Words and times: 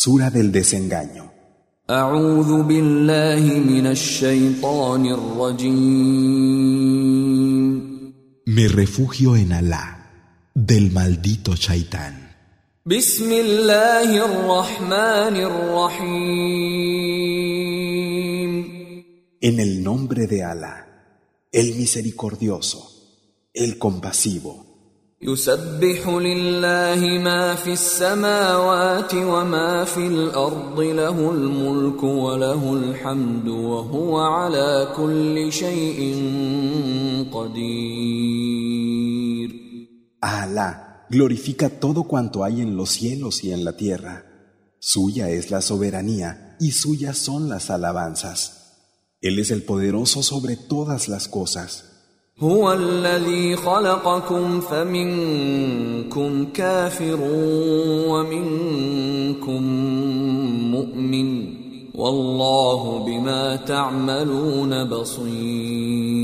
Sura 0.00 0.30
del 0.30 0.52
desengaño. 0.52 1.32
Me 8.46 8.68
refugio 8.68 9.34
en 9.34 9.52
Alá 9.52 10.52
del 10.54 10.92
maldito 10.92 11.56
Shaitán. 11.56 12.36
En 19.40 19.58
el 19.58 19.82
nombre 19.82 20.28
de 20.28 20.44
Alá, 20.44 20.86
el 21.50 21.74
misericordioso, 21.74 22.88
el 23.52 23.78
compasivo. 23.78 24.67
يسبح 25.25 26.07
لله 26.07 27.19
ما 27.23 27.55
في 27.55 27.73
السماوات 27.73 29.13
وما 29.15 29.85
في 29.85 30.07
الأرض 30.07 30.79
له 30.79 31.31
الملك 31.31 32.03
وله 32.03 32.73
الحمد 32.73 33.47
وهو 33.47 34.19
على 34.19 34.93
كل 34.95 35.51
شيء 35.51 36.15
قدير 37.31 38.83
A 40.21 40.43
Alá 40.43 41.05
glorifica 41.09 41.69
todo 41.69 42.03
cuanto 42.03 42.45
hay 42.45 42.61
en 42.61 42.77
los 42.77 42.91
cielos 42.91 43.43
y 43.43 43.51
en 43.51 43.65
la 43.65 43.75
tierra. 43.75 44.25
Suya 44.79 45.29
es 45.29 45.51
la 45.51 45.61
soberanía 45.61 46.55
y 46.61 46.71
suyas 46.71 47.17
son 47.17 47.49
las 47.49 47.69
alabanzas. 47.69 48.39
Él 49.21 49.39
es 49.39 49.51
el 49.51 49.63
poderoso 49.63 50.23
sobre 50.23 50.55
todas 50.55 51.07
las 51.09 51.27
cosas. 51.27 51.86
هو 52.39 52.73
الذي 52.73 53.55
خلقكم 53.55 54.61
فمنكم 54.61 56.45
كافر 56.45 57.19
ومنكم 58.09 59.63
مؤمن 60.71 61.53
والله 61.95 63.05
بما 63.05 63.55
تعملون 63.55 64.89
بصير 64.89 66.23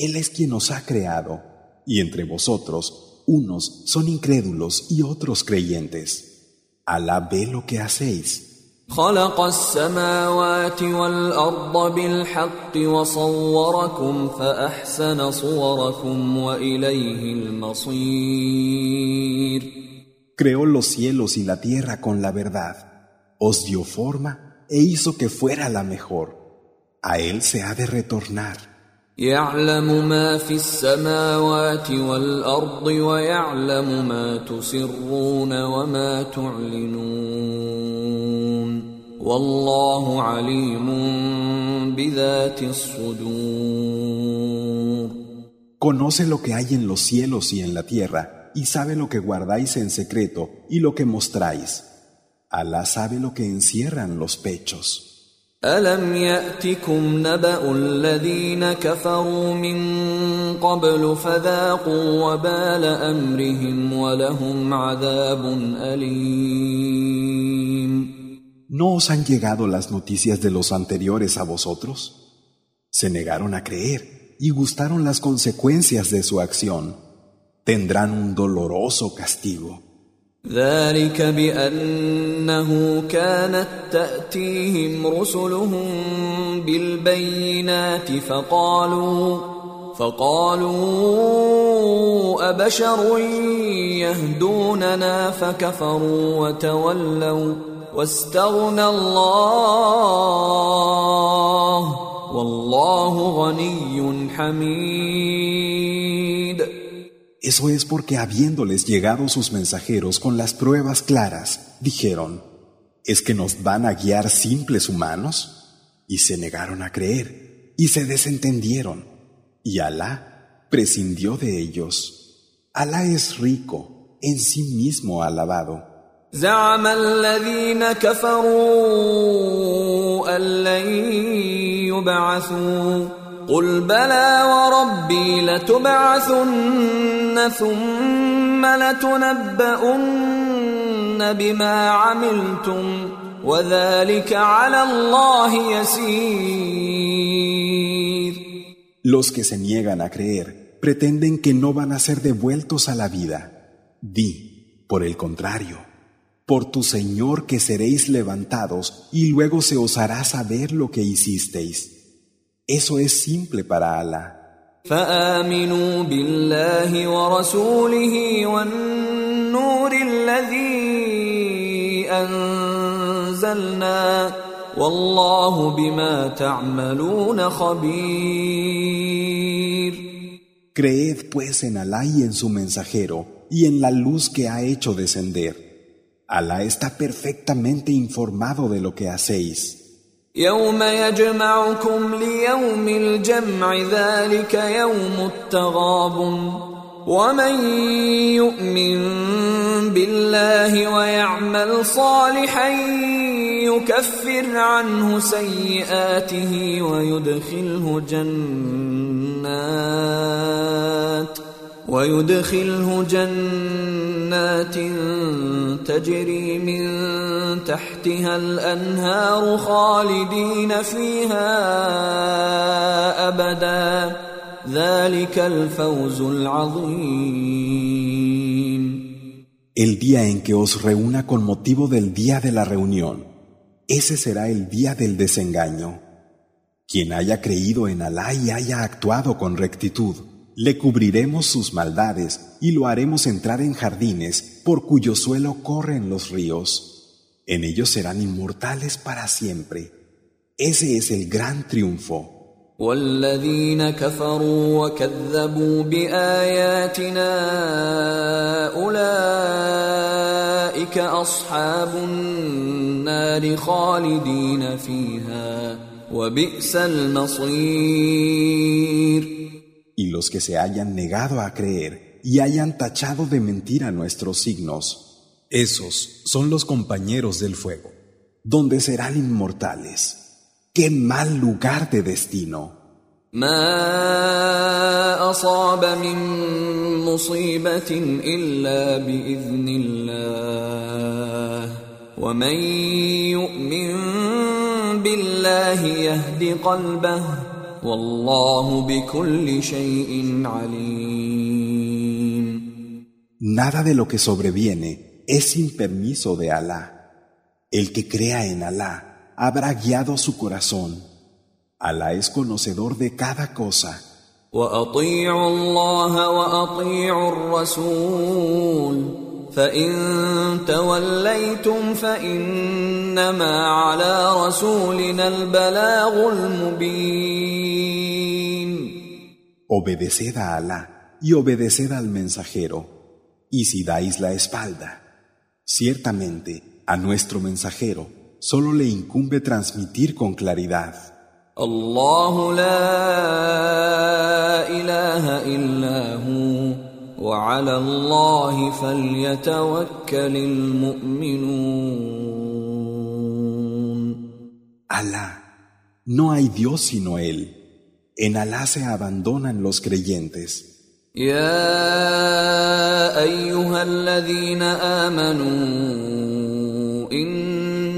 Él 0.00 0.16
es 0.16 0.30
quien 0.30 0.52
os 0.54 0.70
ha 0.70 0.86
creado, 0.86 1.42
y 1.86 2.00
entre 2.00 2.24
vosotros 2.24 3.22
unos 3.26 3.82
son 3.84 4.08
incrédulos 4.08 4.86
y 4.90 5.02
otros 5.02 5.44
creyentes. 5.44 6.08
Alá 6.86 7.28
ve 7.30 7.46
lo 7.46 7.66
que 7.66 7.80
hacéis. 7.80 8.53
خلق 8.89 9.41
السماوات 9.41 10.83
والأرض 10.83 11.95
بالحق 11.95 12.77
وصوركم 12.77 14.29
فأحسن 14.29 15.31
صوركم 15.31 16.37
وإليه 16.37 17.33
المصير 17.33 18.65
Creó 20.37 20.65
los 20.65 20.87
cielos 20.87 21.37
y 21.37 21.43
la 21.45 21.61
tierra 21.61 22.01
con 22.01 22.21
la 22.21 22.31
verdad, 22.33 22.75
os 23.39 23.63
dio 23.63 23.85
forma 23.85 24.65
e 24.69 24.79
hizo 24.79 25.15
que 25.17 25.29
fuera 25.29 25.69
la 25.69 25.83
mejor. 25.83 26.27
A 27.01 27.19
Él 27.19 27.41
se 27.41 27.63
ha 27.63 27.73
de 27.73 27.85
retornar. 27.85 28.57
يعلم 29.17 30.09
ما 30.09 30.37
في 30.37 30.53
السماوات 30.53 31.91
والأرض 31.91 32.87
ويعلم 32.87 34.07
ما 34.07 34.37
تسرون 34.37 35.63
وما 35.63 36.23
تعلنون 36.23 37.85
والله 39.24 40.22
عليم 40.22 40.86
بذات 41.96 42.62
الصدور 42.62 44.30
Conoce 45.78 46.26
lo 46.26 46.42
que 46.42 46.52
hay 46.52 46.74
en 46.74 46.86
los 46.86 47.00
cielos 47.00 47.54
y 47.54 47.62
en 47.62 47.72
la 47.72 47.84
tierra, 47.84 48.50
y 48.54 48.66
sabe 48.66 48.96
lo 48.96 49.08
que 49.08 49.18
guardáis 49.18 49.78
en 49.78 49.88
secreto 49.88 50.50
y 50.68 50.80
lo 50.80 50.94
que 50.94 51.06
mostráis. 51.06 51.84
Alá 52.50 52.84
sabe 52.84 53.18
lo 53.18 53.32
que 53.32 53.46
encierran 53.46 54.18
los 54.18 54.36
pechos. 54.36 55.06
ألم 55.64 56.16
يأتكم 56.16 57.26
نبأ 57.26 57.72
الذين 57.72 58.72
كفروا 58.72 59.54
من 59.54 59.78
قبل 60.58 61.16
فذاقوا 61.16 62.24
وبال 62.24 62.84
أمرهم 62.84 63.92
ولهم 63.92 64.74
عذاب 64.74 65.44
أليم 65.80 67.40
¿No 68.74 68.94
os 68.94 69.10
han 69.10 69.24
llegado 69.24 69.66
las 69.66 69.90
noticias 69.90 70.40
de 70.40 70.50
los 70.50 70.70
anteriores 70.72 71.38
a 71.38 71.42
vosotros? 71.42 72.46
Se 72.90 73.10
negaron 73.10 73.54
a 73.54 73.64
creer 73.64 74.36
y 74.38 74.50
gustaron 74.50 75.04
las 75.04 75.20
consecuencias 75.20 76.10
de 76.10 76.22
su 76.22 76.40
acción. 76.40 76.96
Tendrán 77.64 78.12
un 78.12 78.34
doloroso 78.34 79.14
castigo. 79.14 79.82
ذلك 80.48 81.22
بأنه 81.22 83.02
كانت 83.08 83.68
تأتيهم 83.92 85.06
رسلهم 85.06 85.84
بالبينات 86.66 88.12
فقالوا 88.12 89.38
فقالوا 89.94 91.20
أبشر 92.50 93.18
يهدوننا 93.98 95.30
فكفروا 95.30 96.48
وتولوا 96.48 97.54
واستغنى 97.94 98.84
الله 98.84 100.00
والله 102.34 103.14
غني 103.40 104.28
حميد 104.36 105.40
Eso 107.42 107.70
es 107.70 107.86
porque 107.86 108.18
habiéndoles 108.18 108.84
llegado 108.84 109.26
sus 109.28 109.50
mensajeros 109.50 110.20
con 110.20 110.36
las 110.36 110.52
pruebas 110.52 111.02
claras, 111.02 111.78
dijeron, 111.80 112.44
¿es 113.02 113.22
que 113.22 113.32
nos 113.32 113.62
van 113.62 113.86
a 113.86 113.94
guiar 113.94 114.28
simples 114.28 114.90
humanos? 114.90 115.56
Y 116.06 116.18
se 116.18 116.36
negaron 116.36 116.82
a 116.82 116.92
creer, 116.92 117.74
y 117.78 117.88
se 117.88 118.04
desentendieron, 118.04 119.06
y 119.64 119.78
Alá 119.78 120.66
prescindió 120.70 121.38
de 121.38 121.58
ellos. 121.58 122.68
Alá 122.74 123.04
es 123.06 123.38
rico, 123.38 124.18
en 124.20 124.38
sí 124.38 124.62
mismo 124.74 125.22
alabado. 125.22 125.90
زعم 126.35 126.87
الذين 126.87 127.91
كفروا 127.91 129.35
أن 130.35 130.41
لن 130.41 130.87
يبعثوا 131.87 133.07
قل 133.47 133.81
بلى 133.81 134.43
وربي 134.43 135.41
لتبعثن 135.41 137.49
ثم 137.49 138.65
لتنبؤن 138.65 140.13
بما 141.33 141.89
عملتم 141.89 143.09
وذلك 143.43 144.33
على 144.33 144.83
الله 144.83 145.79
يسير 145.79 147.45
Los 149.03 149.31
que 149.31 149.43
se 149.43 149.57
niegan 149.57 150.01
a 150.01 150.09
creer 150.09 150.79
pretenden 150.81 151.37
que 151.37 151.53
no 151.53 151.73
van 151.73 151.93
a 151.93 151.99
ser 151.99 152.21
devueltos 152.21 152.89
a 152.89 152.95
la 152.95 153.07
vida. 153.07 153.51
Di, 154.01 154.83
por 154.89 155.03
el 155.03 155.15
contrario, 155.15 155.94
por 156.46 156.64
tu 156.64 156.82
Señor 156.82 157.46
que 157.46 157.60
seréis 157.60 158.08
levantados 158.08 159.08
y 159.12 159.30
luego 159.30 159.62
se 159.62 159.76
os 159.76 159.98
hará 159.98 160.24
saber 160.24 160.72
lo 160.72 160.90
que 160.90 161.02
hicisteis. 161.02 162.00
Eso 162.66 162.98
es 162.98 163.22
simple 163.22 163.64
para 163.64 164.00
Alá. 164.00 164.36
فآمنوا 164.84 166.02
بالله 166.02 167.08
ورسوله 167.08 168.46
والنور 168.46 169.92
الذي 169.92 170.80
أنزلنا 172.10 174.00
والله 174.78 175.76
بما 175.76 176.28
تعملون 176.28 177.50
خبير 177.50 179.00
Creed 180.72 181.30
pues 181.30 181.62
en 181.64 181.76
Alá 181.76 182.04
y 182.06 182.22
en 182.22 182.32
su 182.32 182.48
mensajero 182.48 183.26
y 183.50 183.66
en 183.66 183.80
la 183.80 183.90
luz 183.90 184.30
que 184.30 184.48
ha 184.48 184.62
hecho 184.62 184.94
descender. 184.94 185.73
Alá 186.27 186.63
está 186.63 186.97
perfectamente 186.97 187.91
informado 187.91 188.67
de 188.67 188.81
lo 188.81 188.95
que 188.95 189.09
hacéis. 189.09 189.85
يوم 190.35 190.83
يجمعكم 190.83 192.15
ليوم 192.15 192.87
الجمع 192.87 193.75
ذلك 193.75 194.53
يوم 194.53 195.31
التغاب 195.31 196.17
ومن 197.07 197.79
يؤمن 198.35 198.99
بالله 199.93 200.95
ويعمل 200.95 201.85
صالحا 201.85 202.69
يكفر 203.63 204.57
عنه 204.57 205.19
سيئاته 205.19 206.81
ويدخله 206.81 208.01
جنات 208.09 209.45
ويدخله 211.88 213.02
جنات 213.02 214.74
تجري 215.86 216.58
من 216.58 216.84
تحتها 217.64 218.36
الانهار 218.36 219.58
خالدين 219.58 220.82
فيها 220.82 221.48
ابدا 223.28 224.16
ذلك 224.68 225.38
الفوز 225.38 226.20
العظيم 226.20 227.50
El 229.72 229.98
día 229.98 230.24
en 230.26 230.42
que 230.42 230.52
os 230.52 230.82
reúna 230.82 231.26
con 231.26 231.42
motivo 231.42 231.88
del 231.88 232.12
día 232.12 232.40
de 232.40 232.52
la 232.52 232.64
reunión, 232.64 233.24
ese 233.88 234.16
será 234.18 234.48
el 234.48 234.68
día 234.68 234.94
del 234.94 235.16
desengaño. 235.16 236.00
Quien 236.86 237.12
haya 237.14 237.40
creído 237.40 237.88
en 237.88 238.02
Alá 238.02 238.34
y 238.34 238.50
haya 238.50 238.82
actuado 238.82 239.38
con 239.38 239.56
rectitud, 239.56 240.16
le 240.56 240.76
cubriremos 240.76 241.46
sus 241.46 241.72
maldades 241.72 242.56
y 242.60 242.72
lo 242.72 242.86
haremos 242.86 243.26
entrar 243.26 243.60
en 243.60 243.72
jardines 243.72 244.60
por 244.64 244.86
cuyo 244.86 245.14
suelo 245.14 245.62
corren 245.62 246.10
los 246.10 246.30
ríos. 246.30 247.42
En 247.46 247.64
ellos 247.64 247.90
serán 247.90 248.20
inmortales 248.20 248.98
para 248.98 249.26
siempre. 249.28 249.92
Ese 250.58 250.96
es 250.96 251.10
el 251.10 251.28
gran 251.28 251.66
triunfo. 251.66 252.36
والذين 252.80 253.90
كفروا 253.90 254.86
وكذبوا 254.86 255.82
باياتنا 255.82 257.30
اولئك 258.74 259.78
اصحاب 260.98 261.94
النار 261.94 263.56
خالدين 263.56 264.76
فيها 264.76 265.78
وبئس 266.12 266.76
المصير 266.76 267.50
Y 269.96 270.08
los 270.08 270.30
que 270.30 270.40
se 270.40 270.58
hayan 270.58 270.94
negado 270.94 271.40
a 271.40 271.54
creer 271.54 272.20
y 272.22 272.40
hayan 272.40 272.78
tachado 272.78 273.26
de 273.26 273.40
mentira 273.40 273.90
nuestros 273.90 274.40
signos, 274.40 275.46
esos 275.50 276.22
son 276.24 276.50
los 276.50 276.64
compañeros 276.64 277.40
del 277.40 277.56
fuego, 277.56 277.90
donde 278.44 278.80
serán 278.80 279.16
inmortales. 279.16 280.16
¡Qué 280.72 280.90
mal 280.90 281.38
lugar 281.38 281.90
de 281.90 282.02
destino! 282.02 282.80
ما 283.32 285.30
أصاب 285.30 285.84
من 285.84 286.18
مصيبة 287.04 287.90
إلا 288.24 288.98
بإذن 288.98 289.68
الله 289.68 291.76
ومن 292.18 292.54
يؤمن 293.30 293.92
بالله 295.02 295.86
يهد 295.86 296.58
قلبه 296.64 297.43
Nada 303.39 303.83
de 303.83 303.93
lo 303.93 304.07
que 304.07 304.17
sobreviene 304.17 305.23
es 305.27 305.51
sin 305.51 305.75
permiso 305.75 306.35
de 306.35 306.51
Alá. 306.51 306.91
El 307.71 307.93
que 307.93 308.07
crea 308.07 308.45
en 308.47 308.63
Alá 308.63 309.33
habrá 309.37 309.73
guiado 309.73 310.17
su 310.17 310.37
corazón. 310.37 311.03
Alá 311.79 312.13
es 312.13 312.29
conocedor 312.29 312.97
de 312.97 313.15
cada 313.15 313.53
cosa. 313.53 314.01
وأطيعوا 319.54 319.54
الله 319.54 319.54
وأطيعوا 319.54 319.54
الرسول 319.54 319.54
فإن 319.54 320.66
توليتم 320.66 321.94
فإنما 321.94 323.66
على 323.66 324.46
رسولنا 324.46 325.28
البلاغ 325.28 326.32
المبين 326.32 327.70
Obedeced 329.72 330.36
a 330.36 330.56
Alá 330.56 331.16
y 331.20 331.32
obedeced 331.32 331.92
al 331.92 332.08
mensajero. 332.08 332.86
Y 333.50 333.64
si 333.66 333.84
dais 333.84 334.20
la 334.20 334.32
espalda, 334.32 335.02
ciertamente 335.64 336.82
a 336.86 336.96
nuestro 336.96 337.38
mensajero 337.40 338.08
solo 338.40 338.72
le 338.72 338.86
incumbe 338.86 339.40
transmitir 339.40 340.14
con 340.14 340.34
claridad. 340.34 340.94
الله 341.58 342.54
لا 342.54 344.03
وعلى 347.54 347.76
الله 347.76 348.70
فليتوكل 348.70 350.34
المؤمنون 350.50 351.90
Alá, 355.00 355.28
no 356.04 356.32
hay 356.32 356.48
Dios 356.48 356.80
sino 356.90 357.18
Él. 357.18 357.40
En 358.16 358.36
Alá 358.36 358.66
se 358.66 358.84
abandonan 358.84 359.62
los 359.62 359.80
creyentes. 359.80 360.50
يا 361.16 361.62
أيها 363.22 363.82
الذين 363.82 364.62
آمنوا 364.62 366.03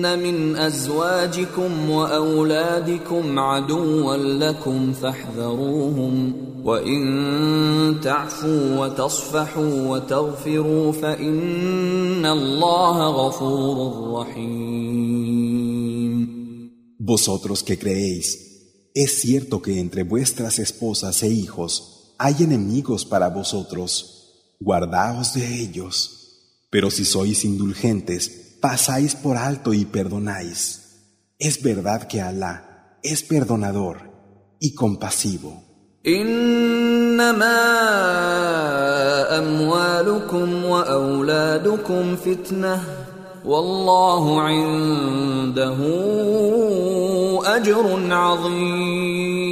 إن 0.06 0.19
من 0.19 0.56
أزواجكم 0.56 1.91
وأولادكم 1.91 3.38
عدوا 3.38 4.17
لكم 4.17 4.93
فاحذروهم 4.93 6.32
وإن 6.64 8.00
تعفوا 8.03 8.79
وتصفحوا 8.79 9.88
وتغفروا 9.88 10.93
فإن 10.93 12.26
الله 12.26 13.26
غفور 13.26 13.76
رحيم 14.20 14.82
Vosotros 17.05 17.64
que 17.64 17.76
creéis, 17.76 18.26
es 18.94 19.11
cierto 19.23 19.61
que 19.61 19.81
entre 19.81 20.05
vuestras 20.05 20.61
esposas 20.61 21.23
e 21.25 21.29
hijos 21.29 22.14
hay 22.17 22.37
enemigos 22.44 23.05
para 23.05 23.29
vosotros. 23.29 23.91
Guardaos 24.61 25.35
de 25.35 25.62
ellos. 25.64 25.94
Pero 26.70 26.88
si 26.93 27.05
sois 27.05 27.44
indulgentes, 27.44 28.45
pasáis 28.61 29.14
por 29.14 29.37
alto 29.37 29.75
y 29.75 29.85
perdonáis. 29.85 30.82
Es 31.38 31.62
verdad 31.62 32.06
que 32.06 32.20
Alá 32.20 32.99
es 33.03 33.23
perdonador 33.23 34.12
y 34.61 34.75
compasivo. 34.75 35.62
انما 36.06 37.62
اموالكم 39.38 40.64
واولادكم 40.64 42.17
فتنه 42.17 42.82
والله 43.44 44.41
عنده 44.41 45.76
اجر 47.56 48.12
عظيم 48.14 49.43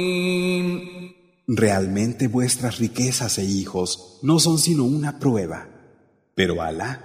Realmente 1.47 2.27
vuestras 2.29 2.77
riquezas 2.79 3.37
e 3.37 3.43
hijos 3.43 4.19
no 4.21 4.39
son 4.39 4.57
sino 4.57 4.85
una 4.85 5.19
prueba, 5.19 5.67
pero 6.33 6.61
Alá 6.61 7.04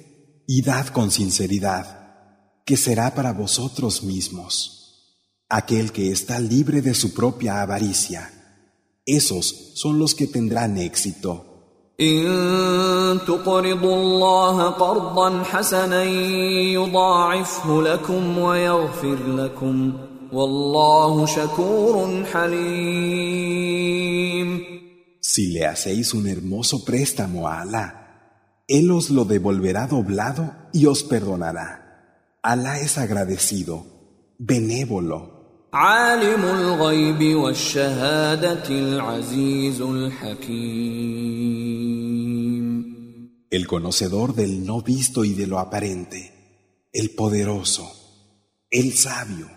y 0.50 0.62
dad 0.62 0.88
con 0.88 1.10
sinceridad, 1.10 1.86
que 2.64 2.76
será 2.76 3.14
para 3.14 3.32
vosotros 3.32 4.02
mismos. 4.02 4.72
Aquel 5.48 5.92
que 5.92 6.10
está 6.10 6.40
libre 6.40 6.82
de 6.82 6.94
su 6.94 7.14
propia 7.14 7.62
avaricia, 7.62 8.30
esos 9.04 9.72
son 9.74 9.98
los 9.98 10.14
que 10.14 10.26
tendrán 10.26 10.76
éxito. 10.78 11.46
إن 12.00 13.18
تقرضوا 13.26 13.96
الله 13.96 14.70
قرضا 14.70 15.42
حسنا 15.42 16.04
يضاعفه 16.04 17.82
لكم 17.82 18.38
ويغفر 18.38 19.18
لكم 19.26 19.92
والله 20.32 21.26
شكور 21.26 22.24
حليم 22.32 23.76
Si 25.20 25.46
le 25.52 25.66
hacéis 25.66 26.14
un 26.14 26.26
hermoso 26.28 26.84
préstamo 26.84 27.48
a 27.48 27.60
Alá, 27.62 27.99
Él 28.70 28.90
os 28.90 29.10
lo 29.10 29.24
devolverá 29.24 29.86
doblado 29.86 30.52
y 30.72 30.86
os 30.86 31.02
perdonará. 31.02 32.38
Alá 32.42 32.80
es 32.80 32.98
agradecido, 32.98 33.86
benévolo. 34.38 35.36
عالم 35.72 36.44
الغيب 36.44 37.36
والشهادة 37.36 38.68
العزيز 38.68 39.80
الحكيم 39.80 41.36
el 43.50 43.66
conocedor 43.66 44.34
del 44.34 44.66
no 44.66 44.82
visto 44.82 45.24
y 45.24 45.32
de 45.32 45.46
lo 45.46 45.58
aparente, 45.58 46.88
el 46.92 47.10
poderoso, 47.10 47.90
el 48.70 48.92
sabio. 48.92 49.48